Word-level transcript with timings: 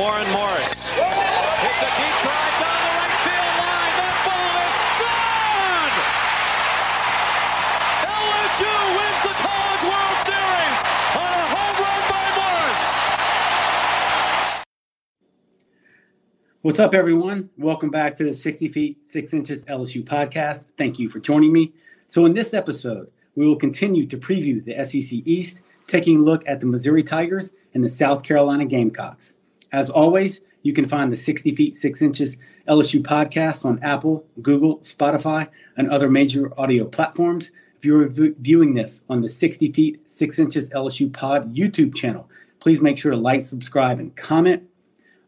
Warren 0.00 0.32
Morris. 0.32 0.72
Hits 0.72 1.82
a 1.84 1.90
deep 2.00 2.16
drive 2.24 2.56
down 2.56 2.80
the 2.80 2.94
right 2.96 3.20
field 3.20 3.54
line. 3.60 3.94
That 4.00 4.16
ball 4.24 4.56
is 4.64 4.76
gone! 4.96 5.92
LSU 8.08 8.76
wins 8.96 9.20
the 9.28 9.36
College 9.44 9.84
World 9.92 10.18
Series 10.24 10.78
on 11.20 11.30
a 11.36 11.44
home 11.52 11.76
run 11.84 12.00
by 12.08 12.24
Morris. 12.40 12.80
What's 16.62 16.80
up, 16.80 16.94
everyone? 16.94 17.50
Welcome 17.58 17.90
back 17.90 18.14
to 18.16 18.24
the 18.24 18.32
60 18.32 18.68
Feet 18.68 19.06
6 19.06 19.34
Inches 19.34 19.64
LSU 19.64 20.02
podcast. 20.02 20.64
Thank 20.78 20.98
you 20.98 21.10
for 21.10 21.20
joining 21.20 21.52
me. 21.52 21.74
So, 22.06 22.24
in 22.24 22.32
this 22.32 22.54
episode, 22.54 23.10
we 23.34 23.46
will 23.46 23.56
continue 23.56 24.06
to 24.06 24.16
preview 24.16 24.64
the 24.64 24.82
SEC 24.82 25.20
East, 25.26 25.60
taking 25.86 26.20
a 26.20 26.22
look 26.22 26.42
at 26.46 26.60
the 26.60 26.66
Missouri 26.66 27.02
Tigers 27.02 27.52
and 27.74 27.84
the 27.84 27.90
South 27.90 28.22
Carolina 28.22 28.64
Gamecocks. 28.64 29.34
As 29.72 29.90
always, 29.90 30.40
you 30.62 30.72
can 30.72 30.86
find 30.86 31.12
the 31.12 31.16
60 31.16 31.54
Feet 31.54 31.74
6 31.74 32.02
Inches 32.02 32.36
LSU 32.68 33.02
podcast 33.02 33.64
on 33.64 33.82
Apple, 33.82 34.26
Google, 34.42 34.78
Spotify, 34.80 35.48
and 35.76 35.88
other 35.88 36.10
major 36.10 36.52
audio 36.58 36.84
platforms. 36.84 37.50
If 37.78 37.84
you're 37.84 38.08
viewing 38.08 38.74
this 38.74 39.02
on 39.08 39.22
the 39.22 39.28
60 39.28 39.72
Feet 39.72 40.10
6 40.10 40.38
Inches 40.38 40.70
LSU 40.70 41.12
pod 41.12 41.54
YouTube 41.54 41.94
channel, 41.94 42.28
please 42.58 42.80
make 42.80 42.98
sure 42.98 43.12
to 43.12 43.18
like, 43.18 43.42
subscribe, 43.42 43.98
and 43.98 44.14
comment. 44.14 44.64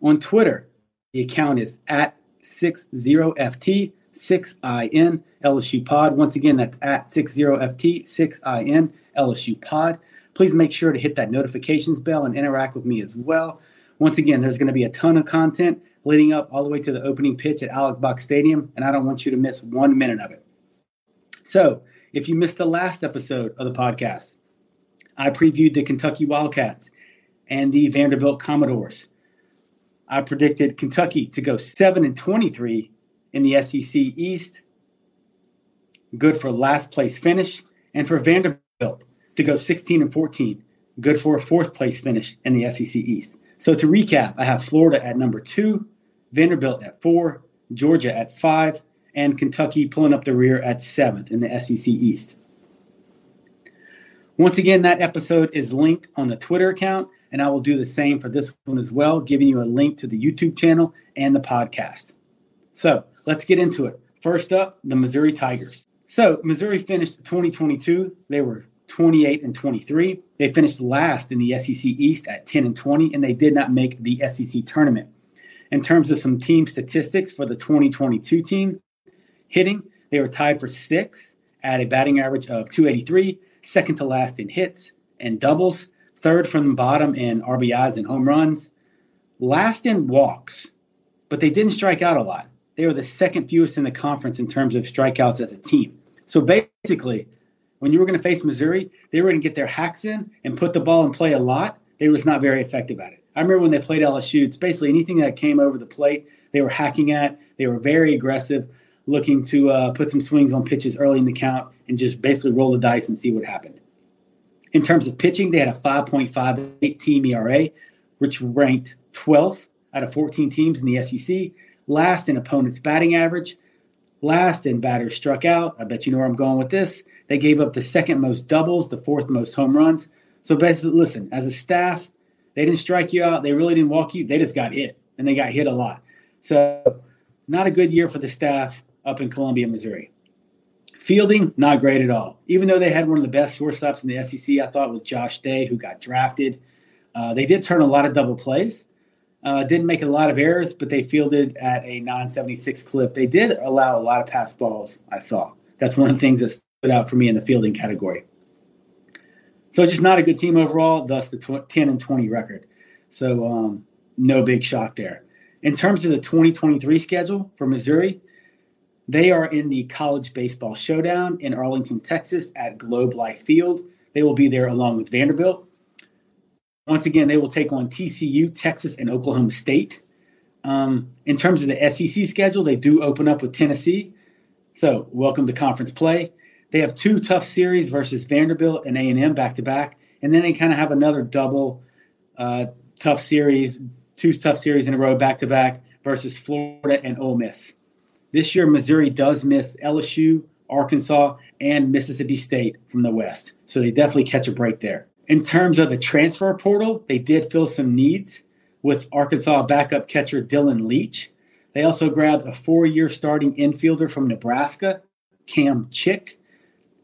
On 0.02 0.20
Twitter, 0.20 0.69
the 1.12 1.22
account 1.22 1.59
is 1.59 1.78
at 1.88 2.16
60FT, 2.42 3.92
6IN, 4.12 5.22
LSU 5.45 5.84
Pod. 5.86 6.16
Once 6.16 6.36
again, 6.36 6.56
that's 6.56 6.78
at 6.83 7.06
60FT, 7.06 8.05
6IN, 8.05 8.92
LSU 9.16 9.61
Pod. 9.61 9.98
Please 10.34 10.55
make 10.55 10.72
sure 10.72 10.92
to 10.92 10.98
hit 10.98 11.16
that 11.16 11.30
notifications 11.30 12.00
bell 12.00 12.24
and 12.24 12.36
interact 12.36 12.74
with 12.74 12.84
me 12.84 13.00
as 13.00 13.16
well. 13.16 13.61
Once 14.02 14.19
again, 14.19 14.41
there's 14.41 14.59
going 14.59 14.66
to 14.66 14.73
be 14.73 14.83
a 14.83 14.91
ton 14.91 15.16
of 15.16 15.24
content 15.24 15.80
leading 16.05 16.33
up 16.33 16.48
all 16.50 16.64
the 16.64 16.69
way 16.69 16.81
to 16.81 16.91
the 16.91 17.00
opening 17.05 17.36
pitch 17.36 17.62
at 17.62 17.69
Alex 17.69 18.00
Box 18.00 18.25
Stadium, 18.25 18.72
and 18.75 18.84
I 18.84 18.91
don't 18.91 19.06
want 19.06 19.25
you 19.25 19.31
to 19.31 19.36
miss 19.36 19.62
one 19.62 19.97
minute 19.97 20.19
of 20.19 20.33
it. 20.33 20.44
So, 21.44 21.84
if 22.12 22.28
you 22.28 22.34
missed 22.34 22.59
the 22.59 22.67
last 22.67 23.05
episode 23.05 23.55
of 23.61 23.64
the 23.64 23.72
podcast, 23.72 24.34
I 25.17 25.31
previewed 25.31 25.75
the 25.75 25.84
Kentucky 25.84 26.27
Wildcats 26.27 26.91
and 27.47 27.72
the 27.72 27.91
Vanderbilt 27.91 28.41
Commodores. 28.41 29.06
I 30.09 30.22
predicted 30.22 30.77
Kentucky 30.77 31.28
to 31.28 31.41
go 31.41 31.56
7 31.56 32.05
and 32.05 32.16
23 32.16 32.91
in 33.33 33.42
the 33.44 33.62
SEC 33.62 33.94
East. 33.94 34.62
Good 36.19 36.37
for 36.37 36.50
last 36.50 36.91
place 36.91 37.20
finish. 37.20 37.62
And 37.94 38.09
for 38.09 38.19
Vanderbilt 38.19 39.05
to 39.37 39.44
go 39.44 39.56
16 39.56 40.03
and 40.03 40.12
14. 40.12 40.64
Good 40.98 41.20
for 41.20 41.37
a 41.37 41.41
fourth 41.41 41.72
place 41.72 42.00
finish 42.00 42.37
in 42.44 42.55
the 42.55 42.69
SEC 42.69 42.97
East. 42.97 43.37
So 43.62 43.74
to 43.74 43.86
recap, 43.86 44.34
I 44.38 44.44
have 44.44 44.64
Florida 44.64 45.06
at 45.06 45.16
number 45.16 45.38
two, 45.38 45.86
Vanderbilt 46.32 46.82
at 46.82 47.00
four, 47.00 47.44
Georgia 47.72 48.12
at 48.12 48.36
five, 48.36 48.82
and 49.14 49.38
Kentucky 49.38 49.86
pulling 49.86 50.12
up 50.12 50.24
the 50.24 50.34
rear 50.34 50.60
at 50.60 50.82
seventh 50.82 51.30
in 51.30 51.38
the 51.38 51.60
SEC 51.60 51.86
East. 51.86 52.36
Once 54.36 54.58
again, 54.58 54.82
that 54.82 55.00
episode 55.00 55.48
is 55.52 55.72
linked 55.72 56.08
on 56.16 56.27
the 56.27 56.34
Twitter 56.34 56.70
account, 56.70 57.08
and 57.30 57.41
I 57.41 57.50
will 57.50 57.60
do 57.60 57.77
the 57.77 57.86
same 57.86 58.19
for 58.19 58.28
this 58.28 58.52
one 58.64 58.78
as 58.78 58.91
well, 58.91 59.20
giving 59.20 59.46
you 59.46 59.62
a 59.62 59.62
link 59.62 59.97
to 59.98 60.08
the 60.08 60.20
YouTube 60.20 60.58
channel 60.58 60.92
and 61.16 61.32
the 61.32 61.38
podcast. 61.38 62.14
So 62.72 63.04
let's 63.26 63.44
get 63.44 63.60
into 63.60 63.86
it. 63.86 64.00
First 64.20 64.52
up, 64.52 64.80
the 64.82 64.97
Missouri 64.97 65.32
Tigers. 65.32 65.86
So 66.08 66.41
Missouri 66.42 66.78
finished 66.78 67.19
2022. 67.19 68.16
They 68.28 68.41
were 68.41 68.66
28 68.92 69.42
and 69.42 69.54
23. 69.54 70.20
They 70.38 70.52
finished 70.52 70.78
last 70.78 71.32
in 71.32 71.38
the 71.38 71.58
SEC 71.58 71.82
East 71.82 72.28
at 72.28 72.46
10 72.46 72.66
and 72.66 72.76
20, 72.76 73.14
and 73.14 73.24
they 73.24 73.32
did 73.32 73.54
not 73.54 73.72
make 73.72 74.02
the 74.02 74.22
SEC 74.28 74.66
tournament. 74.66 75.08
In 75.70 75.80
terms 75.80 76.10
of 76.10 76.18
some 76.18 76.38
team 76.38 76.66
statistics 76.66 77.32
for 77.32 77.46
the 77.46 77.56
2022 77.56 78.42
team, 78.42 78.80
hitting, 79.48 79.84
they 80.10 80.20
were 80.20 80.28
tied 80.28 80.60
for 80.60 80.69
sixth 80.69 81.36
at 81.62 81.81
a 81.81 81.86
batting 81.86 82.20
average 82.20 82.50
of 82.50 82.70
283, 82.70 83.38
second 83.62 83.94
to 83.94 84.04
last 84.04 84.38
in 84.38 84.50
hits 84.50 84.92
and 85.19 85.41
doubles, 85.41 85.86
third 86.14 86.47
from 86.47 86.69
the 86.69 86.75
bottom 86.75 87.14
in 87.14 87.41
RBIs 87.41 87.97
and 87.97 88.06
home 88.06 88.28
runs, 88.28 88.69
last 89.41 89.86
in 89.86 90.06
walks, 90.06 90.66
but 91.31 91.41
they 91.41 91.48
didn't 91.48 91.72
strike 91.72 92.02
out 92.02 92.19
a 92.19 92.22
lot. 92.22 92.47
They 92.76 92.84
were 92.84 92.92
the 92.92 93.02
second 93.02 93.48
fewest 93.48 93.78
in 93.78 93.84
the 93.84 93.91
conference 93.91 94.38
in 94.38 94.48
terms 94.48 94.75
of 94.75 94.84
strikeouts 94.84 95.41
as 95.41 95.50
a 95.50 95.58
team. 95.58 95.98
So 96.26 96.42
basically, 96.42 97.28
when 97.82 97.93
you 97.93 97.98
were 97.98 98.06
going 98.06 98.16
to 98.16 98.22
face 98.22 98.44
Missouri, 98.44 98.93
they 99.10 99.20
were 99.20 99.31
going 99.31 99.41
to 99.41 99.43
get 99.43 99.56
their 99.56 99.66
hacks 99.66 100.04
in 100.04 100.31
and 100.44 100.56
put 100.56 100.72
the 100.72 100.78
ball 100.78 101.04
in 101.04 101.10
play 101.10 101.32
a 101.32 101.38
lot. 101.41 101.81
They 101.98 102.06
was 102.06 102.25
not 102.25 102.41
very 102.41 102.62
effective 102.62 103.00
at 103.00 103.12
it. 103.12 103.25
I 103.34 103.41
remember 103.41 103.59
when 103.59 103.72
they 103.72 103.81
played 103.81 104.03
LSU, 104.03 104.44
it's 104.44 104.56
basically 104.56 104.88
anything 104.88 105.16
that 105.16 105.34
came 105.34 105.59
over 105.59 105.76
the 105.76 105.87
plate, 105.87 106.28
they 106.53 106.60
were 106.60 106.69
hacking 106.69 107.10
at. 107.10 107.41
They 107.59 107.66
were 107.66 107.81
very 107.81 108.15
aggressive, 108.15 108.69
looking 109.09 109.43
to 109.47 109.70
uh, 109.70 109.91
put 109.94 110.12
some 110.12 110.20
swings 110.20 110.53
on 110.53 110.65
pitches 110.65 110.97
early 110.97 111.19
in 111.19 111.25
the 111.25 111.32
count 111.32 111.72
and 111.88 111.98
just 111.98 112.22
basically 112.22 112.53
roll 112.53 112.70
the 112.70 112.78
dice 112.78 113.09
and 113.09 113.19
see 113.19 113.32
what 113.32 113.44
happened. 113.44 113.81
In 114.72 114.84
terms 114.84 115.09
of 115.09 115.19
pitching, 115.19 115.50
they 115.50 115.59
had 115.59 115.66
a 115.66 115.72
5.58 115.72 117.00
team 117.00 117.26
ERA, 117.26 117.70
which 118.19 118.41
ranked 118.41 118.94
12th 119.12 119.66
out 119.93 120.04
of 120.04 120.12
14 120.12 120.50
teams 120.50 120.78
in 120.78 120.87
the 120.87 121.03
SEC, 121.03 121.50
last 121.88 122.28
in 122.28 122.37
opponents' 122.37 122.78
batting 122.78 123.16
average, 123.16 123.56
last 124.20 124.66
in 124.66 124.78
batters 124.78 125.16
struck 125.16 125.44
out. 125.44 125.75
I 125.81 125.84
bet 125.84 126.06
you 126.06 126.12
know 126.12 126.19
where 126.19 126.28
I'm 126.28 126.37
going 126.37 126.59
with 126.59 126.70
this. 126.70 127.03
They 127.32 127.38
gave 127.38 127.62
up 127.62 127.72
the 127.72 127.81
second 127.81 128.20
most 128.20 128.47
doubles, 128.47 128.91
the 128.91 128.98
fourth 128.98 129.31
most 129.31 129.54
home 129.54 129.75
runs. 129.75 130.09
So 130.43 130.54
basically, 130.54 130.91
listen, 130.91 131.31
as 131.32 131.47
a 131.47 131.50
staff, 131.50 132.10
they 132.54 132.66
didn't 132.66 132.81
strike 132.81 133.15
you 133.15 133.25
out. 133.25 133.43
They 133.43 133.54
really 133.54 133.75
didn't 133.75 133.88
walk 133.88 134.15
you. 134.15 134.26
They 134.26 134.37
just 134.37 134.54
got 134.54 134.75
hit, 134.75 134.98
and 135.16 135.26
they 135.26 135.34
got 135.34 135.48
hit 135.48 135.66
a 135.66 135.72
lot. 135.72 136.03
So, 136.43 137.00
not 137.48 137.66
a 137.66 137.70
good 137.70 137.91
year 137.91 138.10
for 138.10 138.19
the 138.19 138.28
staff 138.28 138.84
up 139.03 139.22
in 139.22 139.31
Columbia, 139.31 139.66
Missouri. 139.66 140.10
Fielding, 140.98 141.54
not 141.56 141.81
great 141.81 142.03
at 142.03 142.10
all. 142.10 142.38
Even 142.48 142.69
though 142.69 142.78
they 142.78 142.91
had 142.91 143.09
one 143.09 143.16
of 143.16 143.22
the 143.22 143.31
best 143.31 143.59
shortstops 143.59 144.03
in 144.03 144.10
the 144.10 144.22
SEC, 144.22 144.59
I 144.59 144.66
thought 144.66 144.93
with 144.93 145.03
Josh 145.03 145.38
Day, 145.38 145.64
who 145.64 145.78
got 145.78 146.03
drafted. 146.03 146.60
Uh, 147.14 147.32
they 147.32 147.47
did 147.47 147.62
turn 147.62 147.81
a 147.81 147.87
lot 147.87 148.04
of 148.04 148.12
double 148.12 148.37
plays. 148.37 148.84
Uh, 149.43 149.64
didn't 149.64 149.87
make 149.87 150.03
a 150.03 150.06
lot 150.06 150.28
of 150.28 150.37
errors, 150.37 150.75
but 150.75 150.91
they 150.91 151.03
fielded 151.03 151.56
at 151.56 151.82
a 151.87 151.99
976 151.99 152.82
clip. 152.82 153.14
They 153.14 153.25
did 153.25 153.53
allow 153.53 153.99
a 153.99 154.03
lot 154.03 154.20
of 154.20 154.26
pass 154.26 154.53
balls, 154.53 154.99
I 155.10 155.20
saw. 155.20 155.54
That's 155.78 155.97
one 155.97 156.10
of 156.10 156.16
the 156.16 156.20
things 156.20 156.41
that 156.41 156.60
out 156.91 157.09
for 157.09 157.16
me 157.16 157.28
in 157.28 157.34
the 157.34 157.41
fielding 157.41 157.75
category. 157.75 158.25
So 159.70 159.87
just 159.87 160.03
not 160.03 160.19
a 160.19 160.22
good 160.22 160.38
team 160.38 160.56
overall, 160.56 161.04
thus 161.04 161.31
the 161.31 161.38
tw- 161.38 161.69
10 161.69 161.88
and 161.88 162.00
20 162.00 162.28
record. 162.28 162.66
So 163.10 163.47
um, 163.47 163.84
no 164.16 164.43
big 164.43 164.65
shock 164.65 164.97
there. 164.97 165.25
In 165.62 165.76
terms 165.76 166.04
of 166.04 166.10
the 166.10 166.19
2023 166.19 166.98
schedule 166.98 167.53
for 167.56 167.66
Missouri, 167.66 168.20
they 169.09 169.31
are 169.31 169.47
in 169.47 169.69
the 169.69 169.84
College 169.84 170.34
Baseball 170.34 170.75
Showdown 170.75 171.38
in 171.41 171.54
Arlington, 171.54 172.00
Texas 172.00 172.50
at 172.56 172.78
Globe 172.78 173.14
Life 173.14 173.43
Field. 173.43 173.81
They 174.14 174.22
will 174.22 174.34
be 174.34 174.49
there 174.49 174.66
along 174.66 174.97
with 174.97 175.10
Vanderbilt. 175.10 175.66
Once 176.87 177.06
again, 177.06 177.28
they 177.28 177.37
will 177.37 177.49
take 177.49 177.72
on 177.72 177.88
TCU, 177.88 178.53
Texas, 178.53 178.97
and 178.97 179.09
Oklahoma 179.09 179.53
State. 179.53 180.03
Um, 180.64 181.12
in 181.25 181.37
terms 181.37 181.62
of 181.62 181.69
the 181.69 181.91
SEC 181.91 182.26
schedule, 182.26 182.64
they 182.64 182.76
do 182.76 183.03
open 183.03 183.28
up 183.28 183.41
with 183.41 183.53
Tennessee. 183.53 184.14
So, 184.75 185.09
welcome 185.12 185.47
to 185.47 185.53
conference 185.53 185.93
play. 185.93 186.32
They 186.72 186.81
have 186.81 186.94
two 186.94 187.21
tough 187.21 187.44
series 187.44 187.91
versus 187.91 188.25
Vanderbilt 188.25 188.87
and 188.87 188.97
A&M 188.97 189.34
back 189.34 189.55
to 189.56 189.62
back, 189.62 189.99
and 190.22 190.33
then 190.33 190.43
they 190.43 190.55
kind 190.55 190.72
of 190.72 190.78
have 190.78 190.91
another 190.91 191.22
double 191.22 191.83
uh, 192.38 192.66
tough 192.99 193.22
series, 193.22 193.81
two 194.16 194.33
tough 194.33 194.59
series 194.59 194.87
in 194.87 194.94
a 194.94 194.99
row 194.99 195.15
back 195.15 195.38
to 195.38 195.47
back 195.47 195.82
versus 196.03 196.38
Florida 196.38 197.05
and 197.05 197.19
Ole 197.19 197.37
Miss. 197.37 197.75
This 198.32 198.55
year, 198.55 198.66
Missouri 198.66 199.11
does 199.11 199.44
miss 199.44 199.77
LSU, 199.84 200.44
Arkansas, 200.71 201.37
and 201.61 201.93
Mississippi 201.93 202.37
State 202.37 202.78
from 202.88 203.03
the 203.03 203.11
West, 203.11 203.53
so 203.66 203.78
they 203.78 203.91
definitely 203.91 204.25
catch 204.25 204.49
a 204.49 204.53
break 204.53 204.81
there. 204.81 205.09
In 205.28 205.44
terms 205.44 205.78
of 205.78 205.91
the 205.91 205.99
transfer 205.99 206.53
portal, 206.55 207.05
they 207.06 207.19
did 207.19 207.53
fill 207.53 207.66
some 207.66 207.94
needs 207.94 208.43
with 208.81 209.08
Arkansas 209.12 209.62
backup 209.64 210.08
catcher 210.08 210.43
Dylan 210.43 210.87
Leach. 210.87 211.31
They 211.75 211.85
also 211.85 212.08
grabbed 212.08 212.46
a 212.46 212.55
four 212.55 212.87
year 212.87 213.08
starting 213.08 213.55
infielder 213.55 214.11
from 214.11 214.26
Nebraska, 214.26 215.02
Cam 215.46 215.88
Chick. 215.91 216.38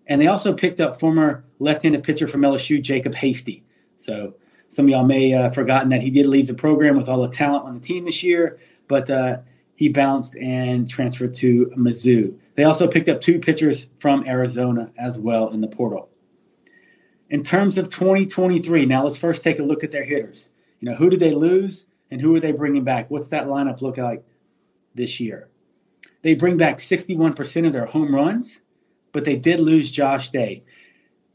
And 0.08 0.20
they 0.20 0.26
also 0.26 0.55
picked 0.55 0.81
up 0.81 0.99
former 0.99 1.44
left 1.58 1.82
handed 1.82 2.02
pitcher 2.02 2.26
from 2.26 2.40
LSU, 2.40 2.81
Jacob 2.82 3.14
Hasty. 3.14 3.62
So 3.94 4.34
some 4.70 4.87
of 4.87 4.90
y'all 4.90 5.05
may 5.05 5.31
have 5.31 5.55
forgotten 5.55 5.90
that 5.90 6.02
he 6.02 6.10
did 6.10 6.26
leave 6.26 6.46
the 6.46 6.55
program 6.55 6.96
with 6.96 7.08
all 7.08 7.20
the 7.20 7.28
talent 7.28 7.64
on 7.64 7.75
the 7.75 7.81
team 7.81 8.06
this 8.06 8.22
year, 8.22 8.58
but 8.87 9.10
uh, 9.10 9.38
he 9.75 9.88
bounced 9.88 10.37
and 10.37 10.88
transferred 10.88 11.34
to 11.37 11.66
Mizzou. 11.76 12.38
They 12.55 12.64
also 12.64 12.88
picked 12.88 13.08
up 13.08 13.20
two 13.20 13.38
pitchers 13.38 13.87
from 13.99 14.26
Arizona 14.26 14.90
as 14.99 15.19
well 15.19 15.50
in 15.50 15.60
the 15.60 15.69
portal. 15.69 16.08
In 17.31 17.44
terms 17.44 17.76
of 17.76 17.90
2023, 17.90 18.87
now 18.87 19.04
let's 19.04 19.19
first 19.19 19.44
take 19.44 19.58
a 19.58 19.62
look 19.62 19.84
at 19.84 19.90
their 19.90 20.04
hitters. 20.04 20.49
You 20.81 20.90
know, 20.90 20.96
who 20.96 21.11
did 21.11 21.20
they 21.20 21.34
lose 21.34 21.84
and 22.11 22.20
who 22.20 22.34
are 22.34 22.40
they 22.40 22.52
bringing 22.52 22.84
back? 22.84 23.11
What's 23.11 23.28
that 23.28 23.46
lineup 23.46 23.82
look 23.82 23.99
like 23.99 24.25
this 24.94 25.20
year? 25.20 25.49
They 26.22 26.34
bring 26.34 26.56
back 26.56 26.78
61% 26.78 27.66
of 27.66 27.72
their 27.72 27.87
home 27.87 28.14
runs, 28.14 28.61
but 29.12 29.25
they 29.25 29.37
did 29.37 29.60
lose 29.60 29.90
Josh 29.90 30.31
Day. 30.31 30.64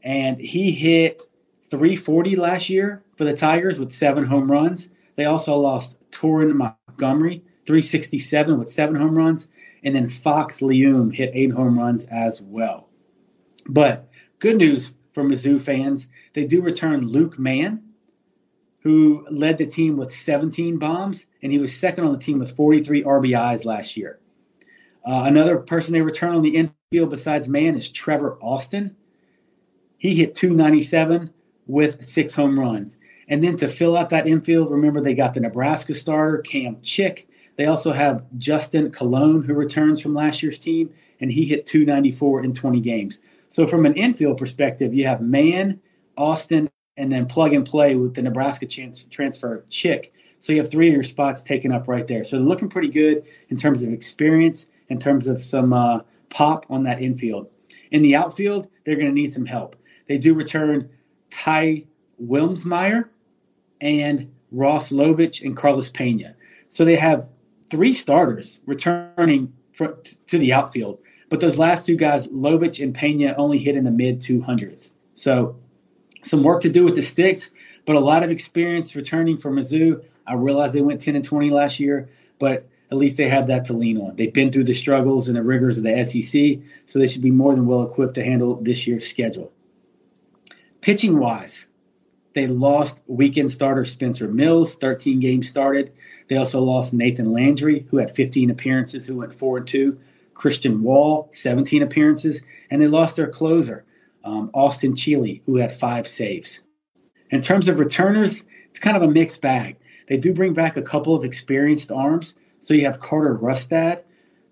And 0.02 0.38
he 0.40 0.70
hit 0.72 1.22
340 1.62 2.36
last 2.36 2.68
year 2.68 3.02
for 3.16 3.24
the 3.24 3.36
Tigers 3.36 3.78
with 3.78 3.92
seven 3.92 4.24
home 4.24 4.50
runs. 4.50 4.88
They 5.16 5.24
also 5.24 5.56
lost 5.56 5.96
Torin 6.10 6.54
Montgomery, 6.54 7.42
367 7.66 8.58
with 8.58 8.68
seven 8.68 8.96
home 8.96 9.16
runs. 9.16 9.48
And 9.82 9.94
then 9.94 10.08
Fox 10.08 10.60
Leum 10.60 11.14
hit 11.14 11.30
eight 11.34 11.52
home 11.52 11.78
runs 11.78 12.04
as 12.06 12.40
well. 12.40 12.88
But 13.66 14.08
good 14.38 14.56
news 14.56 14.92
for 15.12 15.24
Mizzou 15.24 15.60
fans, 15.60 16.08
they 16.34 16.44
do 16.44 16.60
return 16.60 17.06
Luke 17.06 17.38
Mann, 17.38 17.82
who 18.80 19.26
led 19.30 19.58
the 19.58 19.66
team 19.66 19.96
with 19.96 20.10
17 20.10 20.78
bombs, 20.78 21.26
and 21.42 21.52
he 21.52 21.58
was 21.58 21.74
second 21.74 22.04
on 22.04 22.12
the 22.12 22.18
team 22.18 22.38
with 22.38 22.54
43 22.54 23.02
RBIs 23.02 23.64
last 23.64 23.96
year. 23.96 24.20
Uh, 25.04 25.24
another 25.26 25.58
person 25.58 25.92
they 25.92 26.02
return 26.02 26.34
on 26.34 26.42
the 26.42 26.56
infield 26.94 27.10
besides 27.10 27.48
Mann 27.48 27.74
is 27.74 27.88
Trevor 27.88 28.38
Austin. 28.40 28.94
He 29.98 30.14
hit 30.14 30.36
297 30.36 31.30
with 31.66 32.04
six 32.04 32.34
home 32.34 32.60
runs. 32.60 32.98
And 33.26 33.42
then 33.42 33.56
to 33.56 33.68
fill 33.68 33.96
out 33.96 34.10
that 34.10 34.28
infield, 34.28 34.70
remember 34.70 35.00
they 35.00 35.14
got 35.14 35.34
the 35.34 35.40
Nebraska 35.40 35.94
starter, 35.94 36.38
Cam 36.38 36.80
Chick. 36.82 37.28
They 37.56 37.66
also 37.66 37.92
have 37.92 38.24
Justin 38.38 38.92
Colon, 38.92 39.42
who 39.42 39.54
returns 39.54 40.00
from 40.00 40.14
last 40.14 40.42
year's 40.42 40.58
team, 40.58 40.90
and 41.20 41.32
he 41.32 41.46
hit 41.46 41.66
294 41.66 42.44
in 42.44 42.52
20 42.52 42.80
games. 42.80 43.18
So 43.50 43.66
from 43.66 43.86
an 43.86 43.94
infield 43.94 44.38
perspective, 44.38 44.94
you 44.94 45.06
have 45.06 45.20
Mann, 45.20 45.80
Austin, 46.16 46.68
and 46.96 47.10
then 47.10 47.26
plug 47.26 47.54
and 47.54 47.66
play 47.66 47.96
with 47.96 48.14
the 48.14 48.22
Nebraska 48.22 48.66
chance, 48.66 49.02
transfer 49.04 49.64
Chick. 49.68 50.12
So 50.38 50.52
you 50.52 50.60
have 50.60 50.70
three 50.70 50.88
of 50.88 50.94
your 50.94 51.02
spots 51.02 51.42
taken 51.42 51.72
up 51.72 51.88
right 51.88 52.06
there. 52.06 52.24
So 52.24 52.36
they're 52.36 52.46
looking 52.46 52.68
pretty 52.68 52.88
good 52.88 53.24
in 53.48 53.56
terms 53.56 53.82
of 53.82 53.92
experience, 53.92 54.66
in 54.88 54.98
terms 54.98 55.26
of 55.26 55.42
some 55.42 55.72
uh, 55.72 56.00
pop 56.34 56.66
on 56.68 56.82
that 56.82 57.00
infield. 57.00 57.48
In 57.90 58.02
the 58.02 58.16
outfield, 58.16 58.68
they're 58.84 58.96
going 58.96 59.06
to 59.06 59.12
need 59.12 59.32
some 59.32 59.46
help. 59.46 59.76
They 60.08 60.18
do 60.18 60.34
return 60.34 60.90
Ty 61.30 61.86
Wilmsmeyer 62.22 63.08
and 63.80 64.32
Ross 64.50 64.90
Lovich 64.90 65.42
and 65.44 65.56
Carlos 65.56 65.90
Pena. 65.90 66.34
So 66.68 66.84
they 66.84 66.96
have 66.96 67.28
three 67.70 67.92
starters 67.92 68.58
returning 68.66 69.52
for, 69.72 69.98
to 70.26 70.38
the 70.38 70.52
outfield. 70.52 70.98
But 71.30 71.38
those 71.40 71.56
last 71.56 71.86
two 71.86 71.96
guys, 71.96 72.26
Lovich 72.26 72.82
and 72.82 72.92
Pena, 72.92 73.34
only 73.38 73.58
hit 73.58 73.76
in 73.76 73.84
the 73.84 73.90
mid 73.92 74.20
200s. 74.20 74.90
So 75.14 75.56
some 76.24 76.42
work 76.42 76.62
to 76.62 76.68
do 76.68 76.84
with 76.84 76.96
the 76.96 77.02
sticks, 77.02 77.50
but 77.86 77.94
a 77.94 78.00
lot 78.00 78.24
of 78.24 78.30
experience 78.30 78.96
returning 78.96 79.38
for 79.38 79.52
Mizzou. 79.52 80.04
I 80.26 80.34
realize 80.34 80.72
they 80.72 80.80
went 80.80 81.00
10 81.00 81.14
and 81.14 81.24
20 81.24 81.50
last 81.50 81.78
year, 81.78 82.08
but 82.40 82.68
at 82.94 83.00
least 83.00 83.16
they 83.16 83.28
have 83.28 83.46
that 83.48 83.64
to 83.66 83.72
lean 83.72 83.98
on. 83.98 84.16
They've 84.16 84.32
been 84.32 84.50
through 84.50 84.64
the 84.64 84.74
struggles 84.74 85.28
and 85.28 85.36
the 85.36 85.42
rigors 85.42 85.76
of 85.76 85.84
the 85.84 86.04
SEC, 86.04 86.62
so 86.86 86.98
they 86.98 87.06
should 87.06 87.22
be 87.22 87.30
more 87.30 87.54
than 87.54 87.66
well 87.66 87.82
equipped 87.82 88.14
to 88.14 88.24
handle 88.24 88.56
this 88.56 88.86
year's 88.86 89.06
schedule. 89.06 89.52
Pitching 90.80 91.18
wise, 91.18 91.66
they 92.34 92.46
lost 92.46 93.00
weekend 93.06 93.50
starter 93.50 93.84
Spencer 93.84 94.28
Mills, 94.28 94.74
13 94.76 95.20
games 95.20 95.48
started. 95.48 95.92
They 96.28 96.36
also 96.36 96.60
lost 96.60 96.92
Nathan 96.92 97.32
Landry, 97.32 97.86
who 97.90 97.98
had 97.98 98.14
15 98.14 98.50
appearances, 98.50 99.06
who 99.06 99.16
went 99.16 99.34
4 99.34 99.58
and 99.58 99.66
2. 99.66 99.98
Christian 100.34 100.82
Wall, 100.82 101.28
17 101.32 101.82
appearances. 101.82 102.42
And 102.70 102.82
they 102.82 102.88
lost 102.88 103.16
their 103.16 103.28
closer, 103.28 103.84
um, 104.24 104.50
Austin 104.52 104.96
Cheeley, 104.96 105.42
who 105.46 105.56
had 105.56 105.74
five 105.74 106.08
saves. 106.08 106.60
In 107.30 107.40
terms 107.40 107.68
of 107.68 107.78
returners, 107.78 108.42
it's 108.70 108.78
kind 108.78 108.96
of 108.96 109.02
a 109.02 109.10
mixed 109.10 109.40
bag. 109.40 109.76
They 110.08 110.16
do 110.16 110.34
bring 110.34 110.54
back 110.54 110.76
a 110.76 110.82
couple 110.82 111.14
of 111.14 111.24
experienced 111.24 111.92
arms. 111.92 112.34
So 112.64 112.72
you 112.72 112.86
have 112.86 112.98
Carter 112.98 113.36
Rustad, 113.36 114.02